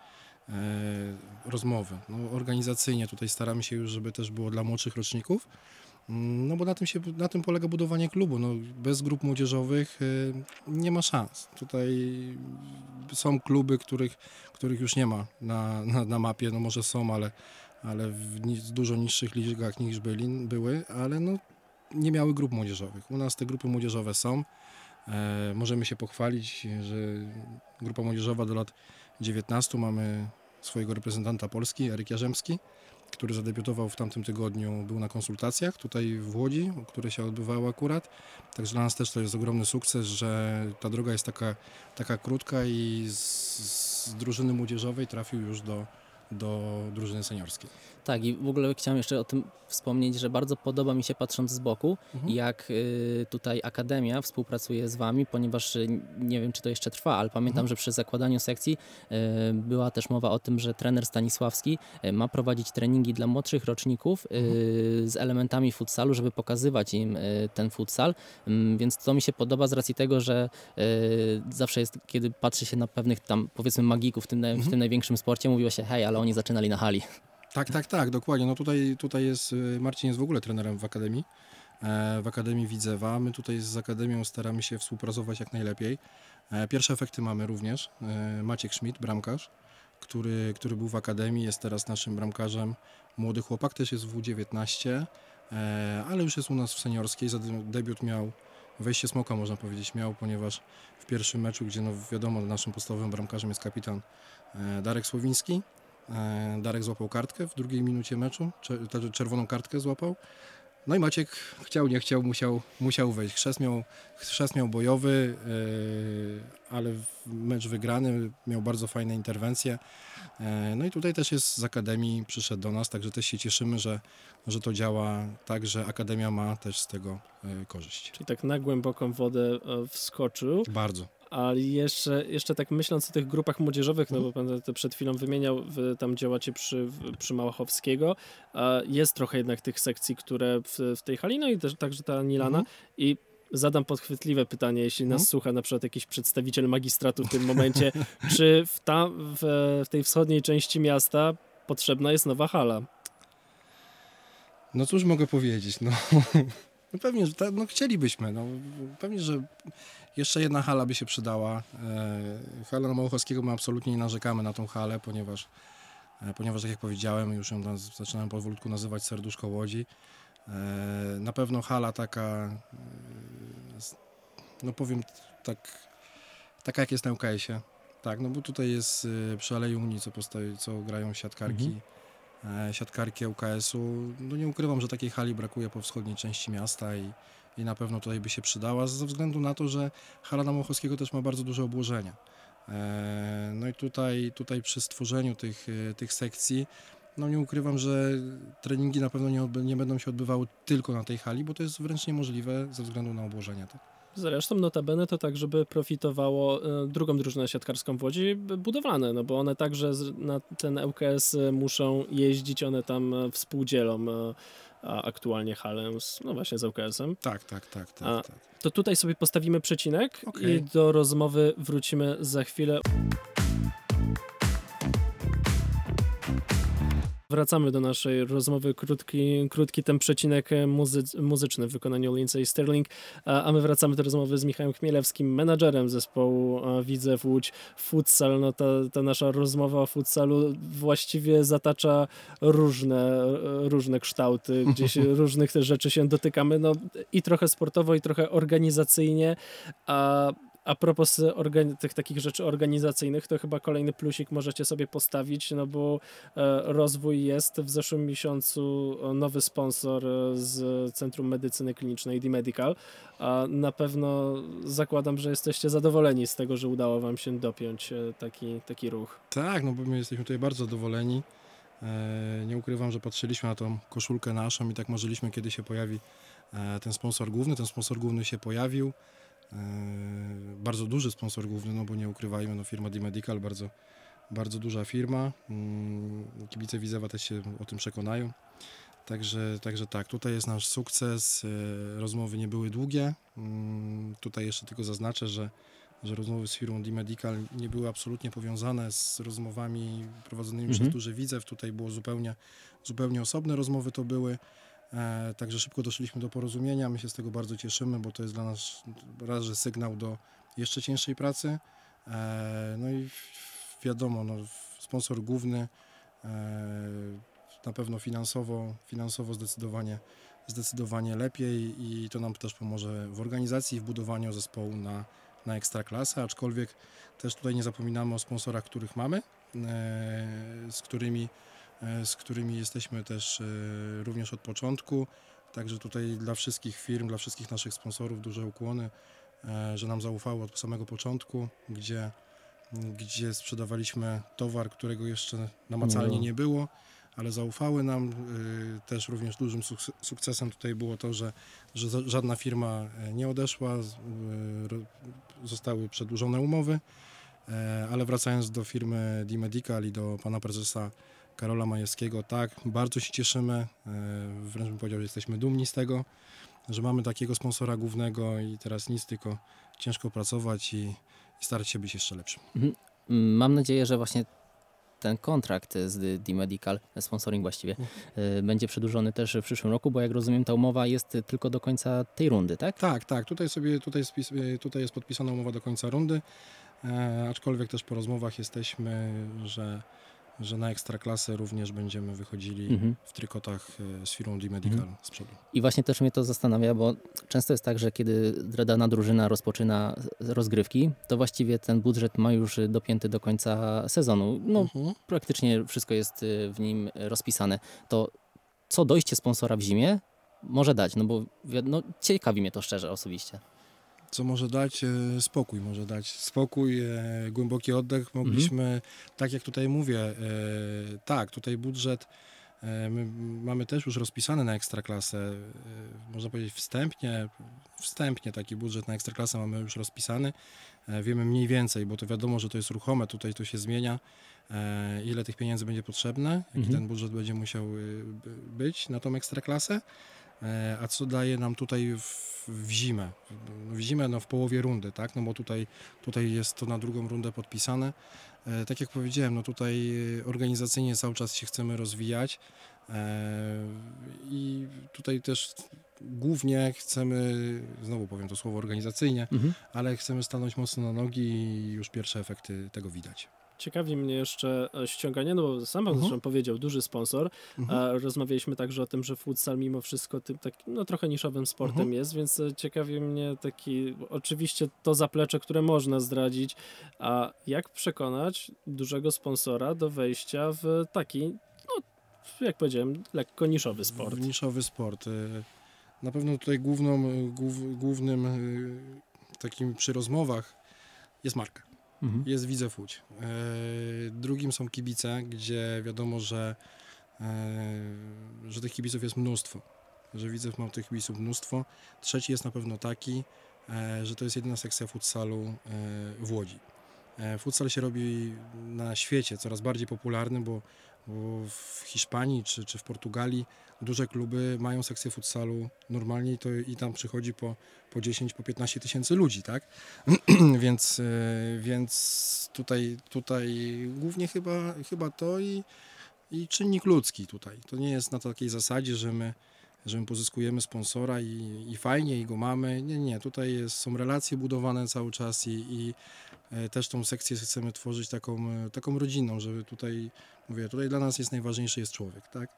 [1.46, 1.98] rozmowy.
[2.10, 5.48] No, organizacyjnie tutaj staramy się już, żeby też było dla młodszych roczników.
[6.10, 8.40] Mm, No bo na tym, się, na tym polega budowanie klubu.
[8.40, 10.34] No, bez grup młodzieżowych y,
[10.68, 11.50] nie ma szans.
[11.58, 12.18] Tutaj
[13.14, 14.18] są kluby, których,
[14.54, 16.52] których już nie ma na, na, na mapie.
[16.52, 17.32] No może są, ale,
[17.84, 18.40] ale w
[18.72, 21.38] dużo niższych ligach niż byli, były, ale no,
[21.94, 23.12] nie miały grup młodzieżowych.
[23.12, 24.44] U nas te grupy młodzieżowe są.
[25.08, 26.96] E, możemy się pochwalić, że
[27.82, 28.74] grupa młodzieżowa do lat
[29.22, 30.28] 19 mamy
[30.62, 32.60] swojego reprezentanta Polski, Eryk Jarzemski
[33.14, 38.10] który zadebiutował w tamtym tygodniu, był na konsultacjach tutaj w Łodzi, które się odbywały akurat.
[38.56, 41.56] Także dla nas też to jest ogromny sukces, że ta droga jest taka,
[41.96, 43.20] taka krótka i z,
[44.06, 45.86] z drużyny młodzieżowej trafił już do,
[46.32, 47.70] do drużyny seniorskiej.
[48.04, 51.52] Tak, i w ogóle chciałem jeszcze o tym wspomnieć, że bardzo podoba mi się patrząc
[51.52, 52.34] z boku, Mhm.
[52.34, 57.16] jak y, tutaj Akademia współpracuje z Wami, ponieważ y, nie wiem, czy to jeszcze trwa,
[57.18, 57.68] ale pamiętam, Mhm.
[57.68, 58.78] że przy zakładaniu sekcji
[59.12, 59.16] y,
[59.54, 64.26] była też mowa o tym, że trener Stanisławski y, ma prowadzić treningi dla młodszych roczników
[64.26, 65.10] y, Mhm.
[65.10, 68.16] z elementami futsalu, żeby pokazywać im y, ten futsal,
[68.48, 70.50] Ym, więc to mi się podoba z racji tego, że
[71.52, 74.70] zawsze jest, kiedy patrzy się na pewnych tam, powiedzmy, magików w tym, w Mhm.
[74.70, 77.02] tym największym sporcie, mówiło się, hej, ale oni zaczynali na hali.
[77.54, 78.46] Tak, tak, tak, dokładnie.
[78.46, 81.24] No tutaj, tutaj jest, y, Marcin jest w ogóle trenerem w Akademii,
[81.84, 83.20] e, w Akademii Widzewa.
[83.20, 85.98] My tutaj z Akademią staramy się współpracować jak najlepiej.
[86.52, 87.90] E, Pierwsze efekty mamy również.
[88.02, 89.52] E, Maciek Schmidt, bramkarz,
[90.00, 92.76] który, który był w Akademii, jest teraz naszym bramkarzem.
[93.18, 95.06] Młody chłopak, też jest w W19,
[95.52, 97.30] e, ale już jest u nas w seniorskiej.
[97.66, 98.32] Debiut miał,
[98.80, 100.62] wejście smoka można powiedzieć miał, ponieważ
[101.00, 104.02] w pierwszym meczu, gdzie no wiadomo naszym podstawowym bramkarzem jest kapitan
[104.82, 105.62] Darek Słowiński,
[106.62, 110.16] Darek złapał kartkę w drugiej minucie meczu, czer- czerwoną kartkę złapał.
[110.88, 111.30] No i Maciek
[111.64, 113.36] chciał, nie chciał, musiał, musiał wejść.
[113.36, 113.84] Chrzest miał,
[114.18, 116.94] chrzest miał bojowy, yy, ale
[117.26, 119.80] mecz wygrany, miał bardzo fajne interwencje.
[120.40, 120.46] Yy,
[120.76, 124.00] no i tutaj też jest z Akademii, przyszedł do nas, także też się cieszymy, że,
[124.48, 127.20] że to działa tak, że Akademia ma też z tego
[127.68, 128.12] korzyść.
[128.12, 130.64] Czyli tak na głęboką wodę e, wskoczył.
[130.70, 131.08] Bardzo.
[131.34, 134.48] Ale jeszcze, jeszcze tak myśląc o tych grupach młodzieżowych, no bo Mhm.
[134.48, 136.88] pan to przed chwilą wymieniał, wy tam działacie przy,
[137.20, 138.16] przy Małachowskiego,
[138.88, 142.24] jest trochę jednak tych sekcji, które w, w tej hali, no i też także ta
[142.24, 142.66] Nilana Mhm.
[142.98, 143.18] i
[143.52, 145.28] zadam podchwytliwe pytanie, jeśli nas Mhm.
[145.28, 147.92] słucha na przykład jakiś przedstawiciel magistratu w tym momencie,
[148.38, 151.34] czy w, ta, w, w tej wschodniej części miasta
[151.68, 152.82] potrzebna jest nowa hala?
[154.74, 155.92] No cóż mogę powiedzieć, no,
[156.94, 158.46] no pewnie, że ta, no chcielibyśmy, no
[159.00, 159.44] pewnie, że
[160.18, 161.64] jeszcze jedna hala by się przydała.
[162.64, 165.48] E, hala na Małachowskiego my absolutnie nie narzekamy na tą halę, ponieważ,
[166.22, 169.86] e, ponieważ tak jak powiedziałem, już ją zaczynałem powolutku nazywać serduszko Łodzi.
[170.48, 170.52] E,
[171.20, 172.50] na pewno hala taka,
[174.64, 175.04] no powiem
[175.44, 175.88] tak,
[176.64, 177.62] taka jak jest na UKS-ie.
[178.02, 181.82] Tak, no bo tutaj jest przy Alei Unii, co, postawi, co grają siatkarki
[182.44, 182.74] Mhm.
[182.74, 183.80] siatkarki UKS-u.
[184.20, 187.12] No nie ukrywam, że takiej hali brakuje po wschodniej części miasta i,
[187.58, 189.92] i na pewno tutaj by się przydała, ze względu na to, że
[190.22, 192.14] hala Namochowskiego też ma bardzo duże obłożenia.
[192.70, 196.68] E, no i tutaj, tutaj przy stworzeniu tych, e, tych sekcji,
[197.18, 198.12] no nie ukrywam, że
[198.62, 201.82] treningi na pewno nie, nie będą się odbywały tylko na tej hali, bo to jest
[201.82, 203.68] wręcz niemożliwe ze względu na obłożenia.
[203.68, 203.82] Tak?
[204.16, 209.40] Zresztą notabene to tak, żeby profitowało e, drugą drużynę siatkarską w Łodzi, budowlane, no bo
[209.40, 214.06] one także na ten ŁKS muszą jeździć, one tam współdzielą
[214.84, 217.16] a aktualnie halę z, no właśnie z ŁKS-em.
[217.16, 218.08] Tak, tak, tak, tak.
[218.08, 218.36] A- tak.
[218.62, 220.56] To tutaj sobie postawimy przecinek Okej.
[220.56, 222.80] i do rozmowy wrócimy za chwilę.
[227.34, 228.74] Wracamy do naszej rozmowy.
[228.74, 232.88] Krótki, krótki ten przecinek muzy- muzyczny w wykonaniu Lindsay Sterling,
[233.26, 238.40] a my wracamy do rozmowy z Michałem Chmielewskim, menadżerem zespołu Widzew Łódź Futsal.
[238.40, 242.08] No ta, ta nasza rozmowa o futsalu właściwie zatacza
[242.42, 243.24] różne,
[243.70, 246.72] różne kształty, gdzieś różnych też rzeczy się dotykamy, no
[247.12, 249.36] i trochę sportowo, i trochę organizacyjnie,
[249.88, 250.32] a
[250.64, 251.22] a propos
[251.80, 256.00] tych takich rzeczy organizacyjnych, to chyba kolejny plusik możecie sobie postawić, no bo
[256.38, 257.62] e, rozwój jest.
[257.62, 262.76] W zeszłym miesiącu e, nowy sponsor e, z Centrum Medycyny Klinicznej D-Medical.
[263.20, 268.62] A na pewno zakładam, że jesteście zadowoleni z tego, że udało wam się dopiąć taki,
[268.66, 269.20] taki ruch.
[269.30, 271.22] Tak, no bo my jesteśmy tutaj bardzo zadowoleni.
[272.48, 276.00] Nie ukrywam, że patrzyliśmy na tą koszulkę naszą i tak marzyliśmy, kiedy się pojawi
[276.82, 277.56] ten sponsor główny.
[277.56, 278.94] Ten sponsor główny się pojawił.
[279.54, 283.70] E, bardzo duży sponsor główny, no bo nie ukrywajmy, no firma D-Medical, bardzo,
[284.32, 285.32] bardzo duża firma.
[285.50, 288.32] Mm, Kibice Widzewa też się o tym przekonają.
[289.06, 291.46] Także, także tak, tutaj jest nasz sukces.
[291.98, 293.14] E, Rozmowy nie były długie.
[293.38, 295.50] Mm, Tutaj jeszcze tylko zaznaczę, że
[296.04, 300.80] że rozmowy z firmą D-Medical nie były absolutnie powiązane z rozmowami prowadzonymi Mhm.
[300.80, 301.46] przez Duży Widzew.
[301.46, 302.36] Tutaj było zupełnie,
[302.84, 304.38] zupełnie osobne rozmowy to były.
[304.94, 306.90] E, także szybko doszliśmy do porozumienia.
[306.90, 308.84] My się z tego bardzo cieszymy, bo to jest dla nas
[309.28, 310.18] raz, że sygnał do
[310.58, 311.60] jeszcze cięższej pracy.
[312.08, 313.10] E, no i
[313.84, 314.36] wiadomo, no,
[314.80, 315.68] sponsor główny
[316.24, 316.30] e,
[317.66, 320.00] na pewno finansowo, finansowo zdecydowanie,
[320.48, 325.06] zdecydowanie lepiej i to nam też pomoże w organizacji i w budowaniu zespołu na,
[325.46, 326.76] na ekstraklasę, aczkolwiek
[327.18, 329.22] też tutaj nie zapominamy o sponsorach, których mamy,
[330.72, 331.30] z którymi,
[332.04, 333.44] z którymi jesteśmy też e,
[334.04, 335.08] również od początku.
[335.54, 338.90] Także tutaj dla wszystkich firm, dla wszystkich naszych sponsorów duże ukłony,
[339.44, 342.12] e, że nam zaufały od samego początku, gdzie,
[342.74, 346.22] gdzie sprzedawaliśmy towar, którego jeszcze namacalnie było.
[346.22, 346.68] nie było,
[347.16, 348.14] ale zaufały nam.
[348.86, 351.34] Też również dużym suk- sukcesem tutaj było to, że,
[351.76, 353.76] że żadna firma e, nie odeszła,
[355.44, 356.80] zostały przedłużone umowy,
[357.50, 360.92] E, ale wracając do firmy D-Medical i do pana prezesa
[361.36, 363.68] Karola Majewskiego, tak, bardzo się cieszymy, e,
[364.42, 366.06] wręcz bym powiedział, że jesteśmy dumni z tego,
[366.70, 369.38] że mamy takiego sponsora głównego i teraz nic, tylko
[369.80, 370.96] ciężko pracować i,
[371.42, 372.44] i starać się być jeszcze lepszym.
[372.56, 372.76] Mm,
[373.38, 374.26] Mam nadzieję, że właśnie
[375.00, 377.76] ten kontrakt z D-Medical, sponsoring właściwie,
[378.40, 381.60] y, będzie przedłużony też w przyszłym roku, bo jak rozumiem ta umowa jest tylko do
[381.60, 382.80] końca tej rundy, tak?
[382.80, 383.26] Tak, tak.
[383.26, 384.04] Tutaj sobie tutaj
[384.62, 386.22] tutaj jest podpisana umowa do końca rundy.
[386.86, 389.14] E, aczkolwiek też po rozmowach jesteśmy,
[389.46, 389.82] że,
[390.44, 392.96] że na ekstraklasę również będziemy wychodzili Mhm.
[393.06, 393.68] w trykotach
[394.02, 394.96] e, z firmą D-Medical Mhm.
[395.04, 395.30] z przodu.
[395.54, 396.94] I właśnie też mnie to zastanawia, bo
[397.28, 398.34] często jest tak, że kiedy
[398.66, 404.40] dana drużyna rozpoczyna rozgrywki, to właściwie ten budżet ma już dopięty do końca sezonu.
[404.46, 404.94] No, Mhm.
[405.08, 407.60] praktycznie wszystko jest y, w nim rozpisane.
[407.90, 408.12] To
[408.70, 410.00] co dojście sponsora w zimie
[410.44, 410.96] może dać?
[410.96, 411.26] No bo
[411.64, 413.40] no, ciekawi mnie to szczerze osobiście.
[414.14, 414.84] Co może dać?
[414.84, 416.12] E, spokój może dać.
[416.12, 416.92] Spokój, e,
[417.32, 418.16] głęboki oddech.
[418.16, 418.82] Mogliśmy, mhm.
[419.18, 420.14] tak jak tutaj mówię, e,
[421.06, 422.08] tak, tutaj budżet
[422.90, 423.06] my
[423.44, 425.34] mamy też już rozpisany na ekstraklasę,
[426.14, 427.28] można powiedzieć wstępnie,
[427.82, 430.34] wstępnie taki budżet na ekstraklasę mamy już rozpisany.
[431.02, 434.00] Wiemy mniej więcej, bo to wiadomo, że to jest ruchome, tutaj to się zmienia,
[435.06, 436.76] ile tych pieniędzy będzie potrzebne, jaki mhm.
[436.76, 437.66] ten budżet będzie musiał
[438.48, 439.82] być na tą ekstraklasę.
[440.44, 443.12] E, a co daje nam tutaj w, w zimę?
[443.72, 445.16] W zimę no w połowie rundy, tak?
[445.16, 445.68] No bo tutaj,
[446.02, 447.94] tutaj jest to na drugą rundę podpisane.
[448.48, 449.94] E, tak jak powiedziałem, no tutaj
[450.26, 452.40] organizacyjnie cały czas się chcemy rozwijać
[452.90, 453.68] e,
[454.30, 455.54] i tutaj też
[456.02, 457.34] głównie chcemy,
[457.84, 459.54] znowu powiem to słowo organizacyjnie, mhm.
[459.74, 463.30] ale chcemy stanąć mocno na nogi i już pierwsze efekty tego widać.
[463.64, 466.00] Ciekawi mnie jeszcze e, ściąganie, no bo sam pan uh-huh.
[466.00, 467.30] zresztą powiedział, duży sponsor.
[467.60, 468.02] Uh-huh.
[468.04, 471.94] Rozmawialiśmy także o tym, że futsal mimo wszystko tym tak, no, trochę niszowym sportem uh-huh.
[471.94, 476.56] jest, więc e, ciekawi mnie taki, oczywiście to zaplecze, które można zdradzić,
[477.00, 481.36] a jak przekonać dużego sponsora do wejścia w taki,
[481.68, 481.84] no
[482.42, 484.20] jak powiedziałem, lekko niszowy sport.
[484.20, 485.08] Niszowy sport.
[485.08, 485.12] E,
[486.04, 487.02] na pewno tutaj główną,
[487.80, 488.28] głównym
[489.40, 490.54] takim przy rozmowach
[491.24, 491.73] jest marka
[492.04, 492.24] mhm.
[492.28, 493.02] jest Widzew Łódź.
[493.12, 493.26] E,
[494.12, 496.56] drugim są kibice, gdzie wiadomo, że,
[497.22, 497.26] e,
[498.50, 499.62] że tych kibiców jest mnóstwo,
[500.14, 501.66] że Widzew ma tych kibiców mnóstwo.
[502.02, 503.24] Trzeci jest na pewno taki,
[503.70, 505.56] e, że to jest jedyna sekcja futsalu
[506.20, 506.60] w Łodzi.
[507.40, 508.36] Futsal się robi
[508.68, 510.62] na świecie coraz bardziej popularny, bo
[511.50, 513.46] w Hiszpanii czy, czy w Portugalii
[513.84, 517.56] duże kluby mają sekcję futsalu normalnie to, i tam przychodzi po,
[517.92, 519.68] po 10, po 15 tysięcy ludzi, tak?
[520.64, 521.04] więc, e,
[521.60, 523.56] więc tutaj, tutaj
[523.98, 525.64] głównie chyba, chyba to i,
[526.32, 527.60] i czynnik ludzki tutaj.
[527.68, 529.34] To nie jest na takiej zasadzie, że my,
[529.86, 532.82] że my pozyskujemy sponsora i, i fajnie, i go mamy.
[532.82, 535.94] Nie, nie, tutaj jest, są relacje budowane cały czas i, i
[536.52, 540.12] e, też tą sekcję chcemy tworzyć taką, e, taką rodzinną, żeby tutaj,
[540.50, 542.50] mówię, tutaj dla nas jest najważniejszy jest człowiek, tak?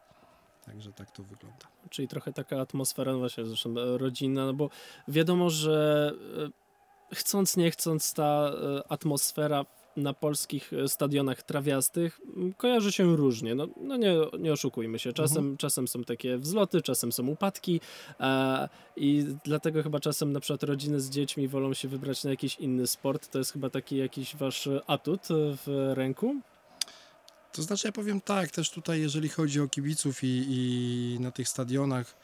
[0.66, 1.68] Także tak to wygląda.
[1.90, 4.70] Czyli trochę taka atmosfera no właśnie zresztą e, rodzinna, no bo
[5.08, 6.12] wiadomo, że
[7.14, 8.52] chcąc nie chcąc ta
[8.90, 9.66] atmosfera
[9.98, 12.22] na polskich stadionach trawiastych
[12.58, 13.56] kojarzy się różnie.
[13.56, 15.14] No, no nie, nie oszukujmy się.
[15.14, 15.58] Czasem, mhm.
[15.58, 17.82] czasem są takie wzloty, czasem są upadki
[18.20, 22.56] e, i dlatego chyba czasem na przykład rodziny z dziećmi wolą się wybrać na jakiś
[22.56, 23.32] inny sport.
[23.32, 26.36] To jest chyba taki jakiś wasz atut w ręku?
[27.56, 31.50] To znaczy ja powiem tak, też tutaj jeżeli chodzi o kibiców i, i na tych
[31.50, 32.16] stadionach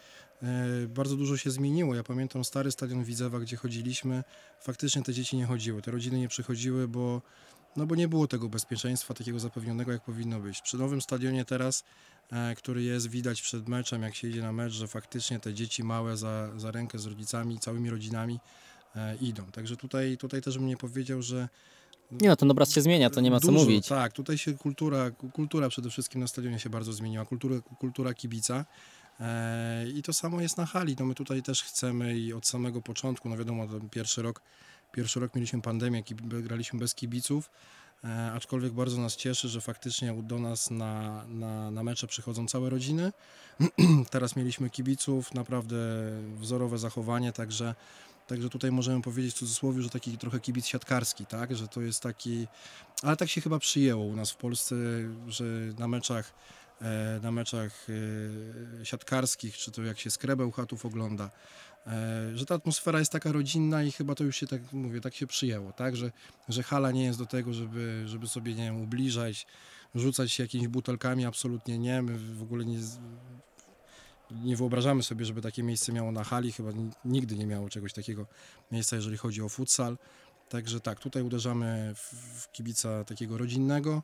[0.44, 0.48] e,
[0.88, 1.96] bardzo dużo się zmieniło.
[1.96, 4.24] Ja pamiętam stary stadion Widzewa, gdzie chodziliśmy,
[4.62, 7.22] faktycznie te dzieci nie chodziły, te rodziny nie przychodziły, bo,
[7.76, 10.62] no bo nie było tego bezpieczeństwa takiego zapewnionego, jak powinno być.
[10.62, 11.84] Przy nowym stadionie teraz,
[12.32, 15.84] e, który jest widać przed meczem, jak się idzie na mecz, że faktycznie te dzieci
[15.84, 18.40] małe za, za rękę z rodzicami, całymi rodzinami
[18.96, 19.46] e, idą.
[19.46, 21.50] Także tutaj, tutaj też bym nie powiedział, że
[22.12, 23.88] nie no, ten obraz się zmienia, to nie ma Dużo, co mówić.
[23.88, 28.66] Tak, tutaj się kultura, kultura przede wszystkim na stadionie się bardzo zmieniła, kultura, kultura kibica.
[29.20, 30.96] E, I to samo jest na hali.
[31.00, 34.42] No my tutaj też chcemy i od samego początku, no wiadomo, pierwszy rok,
[34.92, 37.50] pierwszy rok mieliśmy pandemię, graliśmy bez kibiców,
[38.04, 42.70] e, aczkolwiek bardzo nas cieszy, że faktycznie do nas na, na, na mecze przychodzą całe
[42.70, 43.14] rodziny.
[44.12, 45.78] Teraz mieliśmy kibiców, naprawdę
[46.40, 47.76] wzorowe zachowanie, także
[48.28, 51.56] Także tutaj możemy powiedzieć w cudzysłowie, że taki trochę kibic siatkarski, tak?
[51.56, 52.48] Że to jest taki,
[53.04, 54.76] ale tak się chyba przyjęło u nas w Polsce,
[55.28, 55.44] że
[55.80, 56.34] na meczach
[56.82, 57.88] e, na meczach
[58.82, 61.30] e, siatkarskich, czy to jak się skrebeł chatów ogląda,
[62.34, 65.28] że ta atmosfera jest taka rodzinna i chyba to już się tak mówię, tak się
[65.28, 66.12] przyjęło, tak, że,
[66.50, 69.48] że hala nie jest do tego, żeby, żeby sobie, nie wiem, ubliżać,
[69.96, 72.80] rzucać się jakimiś butelkami, absolutnie nie, my w ogóle nie,
[74.32, 76.70] nie wyobrażamy sobie, żeby takie miejsce miało na hali, chyba
[77.06, 78.26] nigdy nie miało czegoś takiego
[78.72, 79.98] miejsca, jeżeli chodzi o futsal.
[80.50, 84.04] Także tak, tutaj uderzamy w kibica takiego rodzinnego,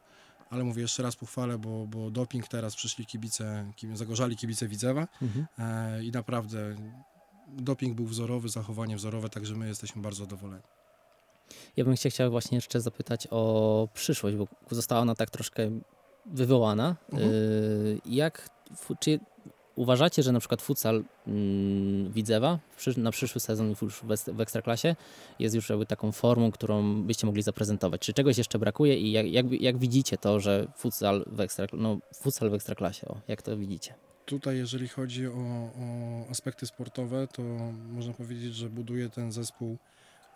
[0.49, 5.07] ale mówię jeszcze raz pochwalę, bo, bo doping teraz przyszli kibice, zagorzali kibice Widzewa.
[5.21, 5.45] Mhm.
[5.59, 6.75] e, i naprawdę
[7.47, 10.63] doping był wzorowy, zachowanie wzorowe, także my jesteśmy bardzo zadowoleni.
[11.77, 15.69] Ja bym się chciał właśnie jeszcze zapytać o przyszłość, bo została ona tak troszkę
[16.25, 16.95] wywołana.
[17.11, 17.31] Mhm.
[17.31, 18.49] Y, jak,
[18.99, 19.19] czy
[19.75, 22.59] uważacie, że na przykład futsal mm, Widzewa
[22.97, 24.95] na przyszły sezon już w Ekstraklasie
[25.39, 28.01] jest już jakby taką formą, którą byście mogli zaprezentować?
[28.01, 31.97] Czy czegoś jeszcze brakuje i jak, jak, jak widzicie to, że futsal w, ekstra, no,
[32.13, 34.06] futsal w Ekstraklasie, o, jak to widzicie?
[34.27, 37.43] Tutaj, jeżeli chodzi o, o aspekty sportowe, to
[37.89, 39.77] można powiedzieć, że buduje ten zespół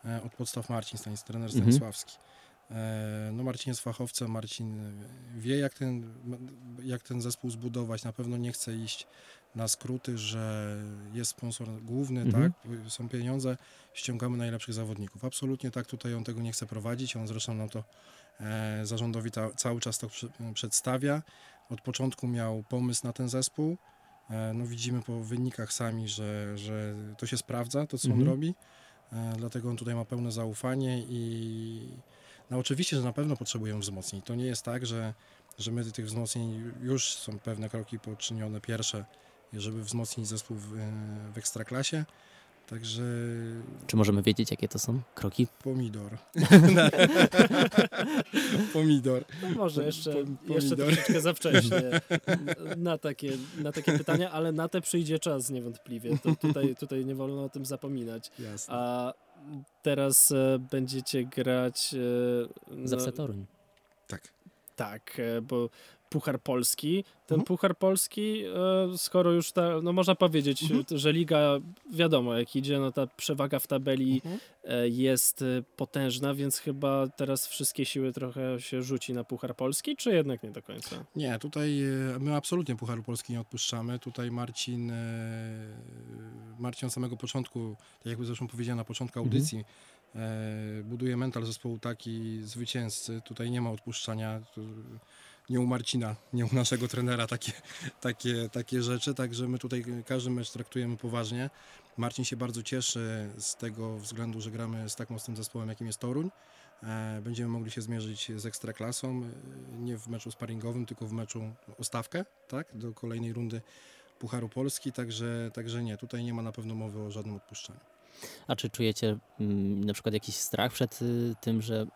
[0.05, 1.61] e, od podstaw Marcin Stanis, trener mhm.
[1.61, 2.17] Stanisławski.
[2.71, 4.93] E, no Marcin jest fachowcem, Marcin
[5.37, 6.13] wie jak ten,
[6.83, 8.03] jak ten zespół zbudować.
[8.03, 9.07] Na pewno nie chce iść
[9.55, 10.75] na skróty, że
[11.13, 12.53] jest sponsor główny, Mhm.
[12.53, 13.57] tak, są pieniądze,
[13.93, 15.25] ściągamy najlepszych zawodników.
[15.25, 17.83] Absolutnie tak, tutaj on tego nie chce prowadzić, on zresztą nam to
[18.39, 21.21] e, zarządowi ta, cały czas to przy, przedstawia.
[21.71, 23.77] Od początku miał pomysł na ten zespół.
[24.29, 28.21] E, no widzimy po wynikach sami, że, że to się sprawdza, to co Mhm.
[28.21, 28.55] on robi.
[29.13, 31.89] E, dlatego on tutaj ma pełne zaufanie i
[32.49, 34.21] no oczywiście, że na pewno potrzebujemy wzmocnień.
[34.21, 35.13] To nie jest tak, że,
[35.57, 39.05] że my tych wzmocnień już są pewne kroki poczynione pierwsze,
[39.53, 40.91] żeby wzmocnić zespół w, e,
[41.33, 42.05] w ekstraklasie.
[42.71, 43.03] Także
[43.87, 45.47] Czy możemy wiedzieć, jakie to są kroki?
[45.63, 46.17] pomidor.
[48.73, 49.25] pomidor.
[49.41, 50.87] No może jeszcze, Po- jeszcze pomidor.
[50.87, 51.81] troszeczkę za wcześnie
[52.77, 56.17] na takie, na takie pytania, ale na te przyjdzie czas niewątpliwie.
[56.17, 58.31] To tutaj, tutaj nie wolno o tym zapominać.
[58.39, 58.73] Jasne.
[58.77, 59.13] A
[59.81, 61.95] teraz e, będziecie grać...
[62.83, 63.45] E, Z FC Toruń.
[64.07, 64.21] Tak.
[64.75, 65.69] Tak, e, bo
[66.11, 67.03] Puchar Polski.
[67.27, 67.45] Ten Mhm.
[67.45, 68.43] Puchar Polski,
[68.93, 70.83] e, skoro już ta, no można powiedzieć, Mhm.
[70.99, 71.59] że liga,
[71.93, 74.39] wiadomo jak idzie, no ta przewaga w tabeli Mhm.
[74.63, 75.45] e, jest e,
[75.75, 80.51] potężna, więc chyba teraz wszystkie siły trochę się rzuci na Puchar Polski, czy jednak nie
[80.51, 81.05] do końca?
[81.15, 83.99] Nie, tutaj e, my absolutnie Pucharu Polski nie odpuszczamy.
[83.99, 84.95] Tutaj Marcin, e,
[86.59, 89.35] Marcin od samego początku, tak jak zresztą powiedziałem na początku Mhm.
[89.35, 89.63] audycji,
[90.15, 93.21] e, buduje mental zespołu taki zwycięzcy.
[93.25, 94.41] Tutaj nie ma odpuszczania.
[95.49, 97.51] Nie u Marcina, nie u naszego trenera takie,
[98.01, 101.49] takie, takie rzeczy, także my tutaj każdy mecz traktujemy poważnie.
[101.97, 105.99] Marcin się bardzo cieszy z tego względu, że gramy z tak mocnym zespołem, jakim jest
[105.99, 106.31] Toruń.
[106.83, 111.53] E, Będziemy mogli się zmierzyć z Ekstraklasą, e, nie w meczu sparingowym, tylko w meczu
[111.79, 113.61] o stawkę, tak, do kolejnej rundy
[114.19, 117.79] Pucharu Polski, także, także nie, tutaj nie ma na pewno mowy o żadnym odpuszczaniu.
[118.47, 121.87] A czy czujecie mm, na przykład jakiś strach przed y, tym, że.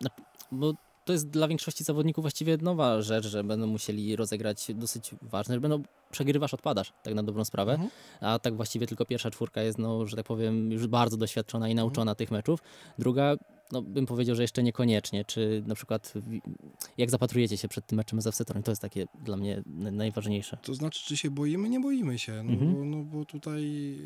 [0.52, 0.74] Bo
[1.06, 5.60] to jest dla większości zawodników właściwie nowa rzecz, że będą musieli rozegrać dosyć ważne, że
[5.60, 7.72] będą przegrywasz, odpadasz, tak na dobrą sprawę.
[7.72, 7.90] Mhm.
[8.20, 11.74] A tak właściwie tylko pierwsza czwórka jest, no, że tak powiem, już bardzo doświadczona i
[11.74, 12.60] nauczona tych meczów.
[12.98, 13.36] Druga,
[13.72, 15.24] no, bym powiedział, że jeszcze niekoniecznie.
[15.24, 16.14] Czy na przykład,
[16.98, 18.62] jak zapatrujecie się przed tym meczem z FC Toruń?
[18.62, 20.58] To jest takie dla mnie najważniejsze.
[20.62, 21.68] To znaczy, czy się boimy?
[21.68, 22.74] Nie boimy się, no, Mhm.
[22.74, 23.96] bo, no bo tutaj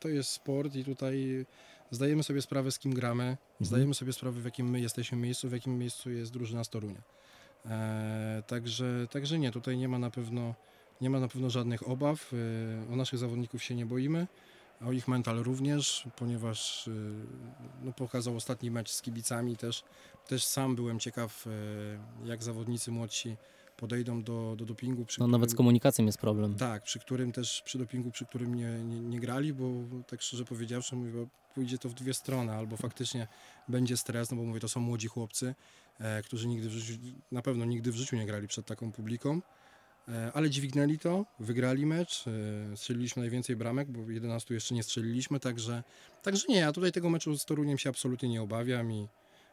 [0.00, 1.46] to jest sport i tutaj
[1.92, 5.52] zdajemy sobie sprawę, z kim gramy, zdajemy sobie sprawę, w jakim my jesteśmy miejscu, w
[5.52, 7.02] jakim miejscu jest drużyna z Torunia.
[7.66, 10.54] E, także, także nie, tutaj nie ma na pewno,
[11.00, 12.32] nie ma na pewno żadnych obaw.
[12.88, 14.26] E, o naszych zawodników się nie boimy,
[14.86, 16.90] o ich mental również, ponieważ e,
[17.82, 19.84] no, pokazał ostatni mecz z kibicami też.
[20.26, 21.50] Też sam byłem ciekaw, e,
[22.26, 23.36] jak zawodnicy młodsi
[23.82, 25.04] podejdą do, do dopingu.
[25.04, 26.54] Przy No, nawet z którym- komunikacją jest problem.
[26.54, 29.64] tak, przy którym też, przy dopingu, przy którym nie, nie, nie grali, bo
[30.06, 33.28] tak szczerze powiedziawszy, mówię, pójdzie to w dwie strony, albo faktycznie
[33.68, 35.54] będzie stres, no bo mówię, to są młodzi chłopcy,
[35.98, 37.00] e, którzy nigdy w życiu,
[37.32, 39.40] na pewno nigdy w życiu nie grali przed taką publiką,
[40.08, 42.24] e, ale dźwignęli to, wygrali mecz,
[42.72, 45.82] e, strzeliliśmy najwięcej bramek, bo 11 jeszcze nie strzeliliśmy, także,
[46.22, 49.08] także nie, ja tutaj tego meczu z Toruniem się absolutnie nie obawiam i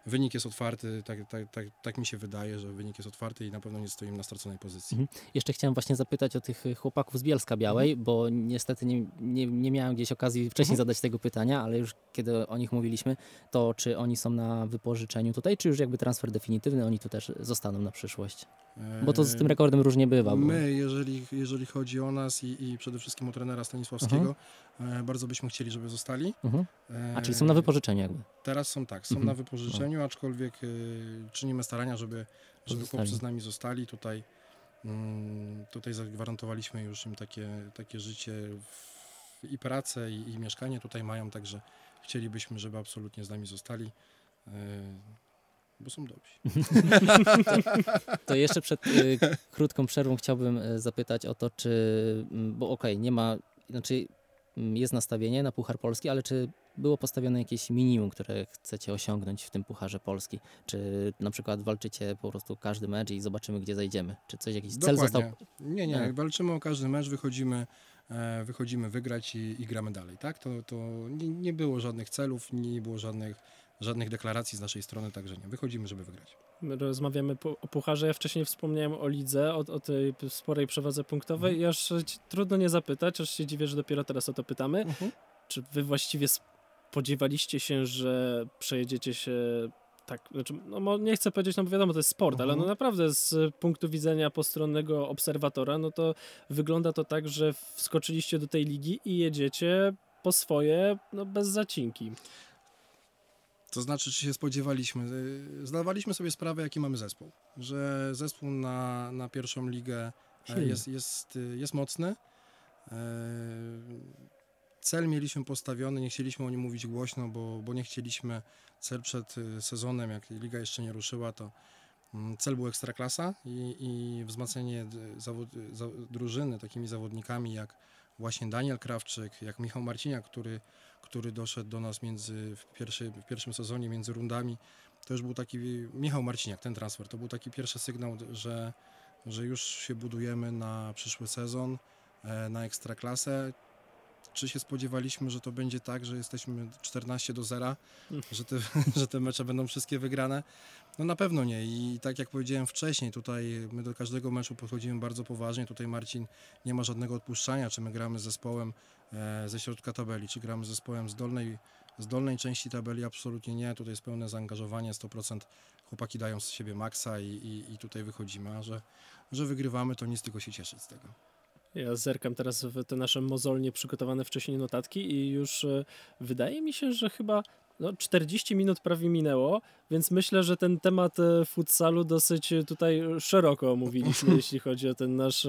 [0.06, 3.52] wynik jest otwarty, tak, tak, tak, tak mi się wydaje, że wynik jest otwarty i
[3.52, 4.98] na pewno nie stoimy na straconej pozycji.
[5.00, 5.20] Mhm.
[5.34, 9.48] Jeszcze chciałem właśnie zapytać o tych y, chłopaków z Bielska Białej, bo niestety nie, nie,
[9.48, 10.78] nie miałem gdzieś okazji wcześniej Mhm.
[10.88, 13.18] zadać tego pytania, ale już kiedy o nich mówiliśmy,
[13.52, 17.32] to czy oni są na wypożyczeniu tutaj, czy już jakby transfer definitywny, oni tu też
[17.40, 18.46] zostaną na przyszłość?
[19.06, 20.32] Bo to z tym rekordem różnie bywa.
[20.32, 20.38] Bo...
[20.38, 24.36] My, jeżeli, jeżeli chodzi o nas i, i przede wszystkim o trenera Stanisławskiego, e,
[25.04, 26.34] bardzo byśmy chcieli, żeby zostali.
[26.44, 26.66] Mhm.
[26.90, 28.24] E, A czyli są na wypożyczeniu jakby.
[28.44, 29.28] Teraz są tak, są Mhm.
[29.28, 30.68] na wypożyczeniu, aczkolwiek e,
[31.32, 32.26] czynimy starania, żeby,
[32.66, 33.88] żeby chłopcy z nami zostali.
[33.88, 34.24] Tutaj,
[34.86, 38.34] mm, tutaj zagwarantowaliśmy już im takie, takie życie
[39.44, 41.62] i pracę, i, i mieszkanie tutaj mają, także
[42.04, 43.92] chcielibyśmy, żeby absolutnie z nami zostali.
[44.48, 44.52] E,
[45.80, 46.32] bo są dobrzy.
[48.26, 49.20] To jeszcze przed y,
[49.52, 53.38] krótką przerwą chciałbym zapytać o to, czy, bo okej, nie ma,
[53.70, 54.08] znaczy
[54.58, 59.50] jest nastawienie na Puchar Polski, ale czy było postawione jakieś minimum, które chcecie osiągnąć w
[59.50, 60.40] tym Pucharze Polski?
[60.66, 64.16] Czy na przykład walczycie po prostu każdy mecz i zobaczymy, gdzie zajdziemy?
[64.28, 65.22] Czy coś, jakiś cel został?
[65.22, 65.48] Dokładnie.
[65.60, 66.16] Nie, nie, Tak.
[66.16, 67.68] walczymy o każdy mecz, wychodzimy,
[68.10, 70.40] e, wychodzimy wygrać i, i gramy dalej, tak?
[70.40, 70.76] To, to
[71.10, 73.42] nie, nie było żadnych celów, nie było żadnych,
[73.82, 76.38] żadnych deklaracji z naszej strony, także nie, wychodzimy, żeby wygrać.
[76.62, 78.08] My rozmawiamy o pucharze.
[78.08, 81.62] Ja wcześniej wspomniałem o lidze, o, o tej sporej przewadze punktowej Mhm.
[81.62, 81.90] i aż
[82.30, 84.86] trudno nie zapytać, aż się dziwię, że dopiero teraz o to pytamy.
[85.48, 89.32] Czy wy właściwie spodziewaliście się, że przejedziecie się
[90.06, 92.60] tak, znaczy, no nie chcę powiedzieć, no bo wiadomo, to jest sport, ale Mhm.
[92.60, 96.16] no naprawdę z punktu widzenia postronnego obserwatora, no to
[96.50, 102.12] wygląda to tak, że wskoczyliście do tej ligi i jedziecie po swoje, no bez zacinki.
[103.72, 105.04] To znaczy, czy się spodziewaliśmy?
[105.64, 107.32] Y, Zdawaliśmy sobie sprawę, jaki mamy zespół.
[107.58, 110.12] Że zespół na, na pierwszą ligę
[110.50, 112.16] e, jest, jest, y, jest mocny.
[112.92, 112.96] E,
[114.82, 118.42] Cel mieliśmy postawiony, nie chcieliśmy o nim mówić głośno, bo, bo nie chcieliśmy
[118.80, 121.52] cel przed y, sezonem, jak liga jeszcze nie ruszyła, to
[122.14, 124.86] mm, cel był ekstraklasa i, i wzmacnianie
[125.18, 127.76] zawod, za, drużyny takimi zawodnikami jak
[128.20, 130.62] właśnie Daniel Krawczyk, jak Michał Marciniak, który,
[131.02, 134.58] który doszedł do nas między, w, pierwszej, w pierwszym sezonie między rundami.
[135.08, 135.58] To już był taki
[135.94, 137.08] Michał Marciniak, ten transfer.
[137.08, 138.74] To był taki pierwszy sygnał, że,
[139.26, 141.78] że już się budujemy na przyszły sezon,
[142.24, 143.54] e, na ekstraklasę.
[144.34, 147.76] Czy się spodziewaliśmy, że to będzie tak, że jesteśmy 14 do 0,
[148.32, 148.58] że te,
[149.00, 150.44] że te mecze będą wszystkie wygrane?
[151.00, 155.00] No na pewno nie i tak jak powiedziałem wcześniej, tutaj my do każdego meczu podchodzimy
[155.00, 155.66] bardzo poważnie.
[155.66, 156.28] Tutaj Marcin
[156.66, 158.74] nie ma żadnego odpuszczania, czy my gramy z zespołem
[159.14, 161.58] e, ze środka tabeli, czy gramy z zespołem z dolnej,
[161.98, 163.76] z dolnej części tabeli, absolutnie nie.
[163.76, 165.40] Tutaj jest pełne zaangażowanie, 100%
[165.90, 168.82] chłopaki dają z siebie maksa i, i, i tutaj wychodzimy, a że,
[169.32, 171.29] że wygrywamy, to nic tylko się cieszyć z tego.
[171.76, 175.86] Ja zerkam teraz w te nasze mozolnie przygotowane wcześniej notatki i już e,
[176.22, 177.44] wydaje mi się, że chyba
[177.80, 183.02] no, 40 minut prawie minęło, więc myślę, że ten temat e, futsalu dosyć e, tutaj
[183.20, 185.48] szeroko omówiliśmy, jeśli chodzi o ten nasz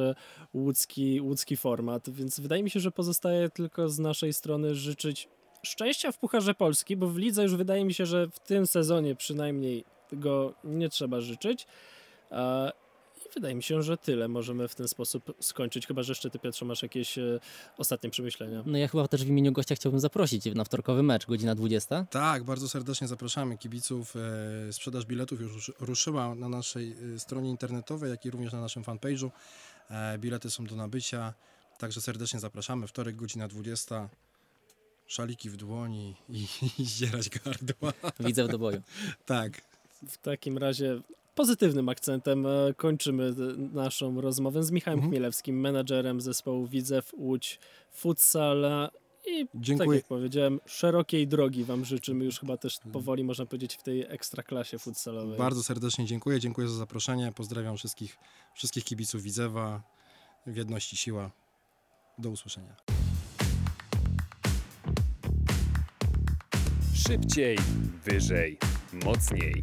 [0.55, 5.29] łódzki, łódzki format, więc wydaje mi się, że pozostaje tylko z naszej strony życzyć
[5.63, 9.15] szczęścia w Pucharze Polski, bo w lidze już wydaje mi się, że w tym sezonie
[9.17, 11.67] przynajmniej tego nie trzeba życzyć.
[13.35, 16.65] Wydaje mi się, że tyle możemy w ten sposób skończyć, chyba że jeszcze ty Piotrze
[16.65, 17.41] masz jakieś e,
[17.79, 18.63] ostatnie przemyślenia.
[18.67, 22.07] No ja chyba też w imieniu gościa chciałbym zaprosić na wtorkowy mecz, godzina 20.
[22.11, 24.15] Tak, bardzo serdecznie zapraszamy kibiców.
[24.69, 28.61] E, Sprzedaż biletów już ruszy- ruszyła na naszej e, stronie internetowej, jak i również na
[28.61, 29.31] naszym fanpage'u.
[29.91, 31.35] E, Bilety są do nabycia,
[31.79, 32.87] także serdecznie zapraszamy.
[32.87, 34.09] Wtorek, godzina 20.
[35.07, 36.47] Szaliki w dłoni i,
[36.79, 37.93] i zdzierać gardła.
[38.21, 38.83] Widzę do boju.
[39.27, 39.61] Tak,
[40.09, 41.01] W takim razie
[41.41, 45.13] pozytywnym akcentem e, kończymy e, naszą rozmowę z Michałem Mhm.
[45.13, 47.59] Chmielewskim, menadżerem zespołu Widzew Łódź
[47.93, 48.91] Futsal
[49.27, 49.99] i tak dziękuję.
[49.99, 54.79] jak powiedziałem, szerokiej drogi Wam życzymy już chyba też powoli można powiedzieć w tej ekstraklasie
[54.79, 55.39] futsalowej.
[55.39, 56.41] Bardzo serdecznie dziękuję.
[56.41, 57.33] Dziękuję za zaproszenie.
[57.35, 58.19] Pozdrawiam wszystkich,
[58.55, 59.83] wszystkich kibiców Widzewa.
[60.47, 61.31] W jedności siła.
[62.19, 62.77] Do usłyszenia.
[66.95, 67.59] Szybciej,
[68.05, 68.59] wyżej,
[69.05, 69.63] mocniej.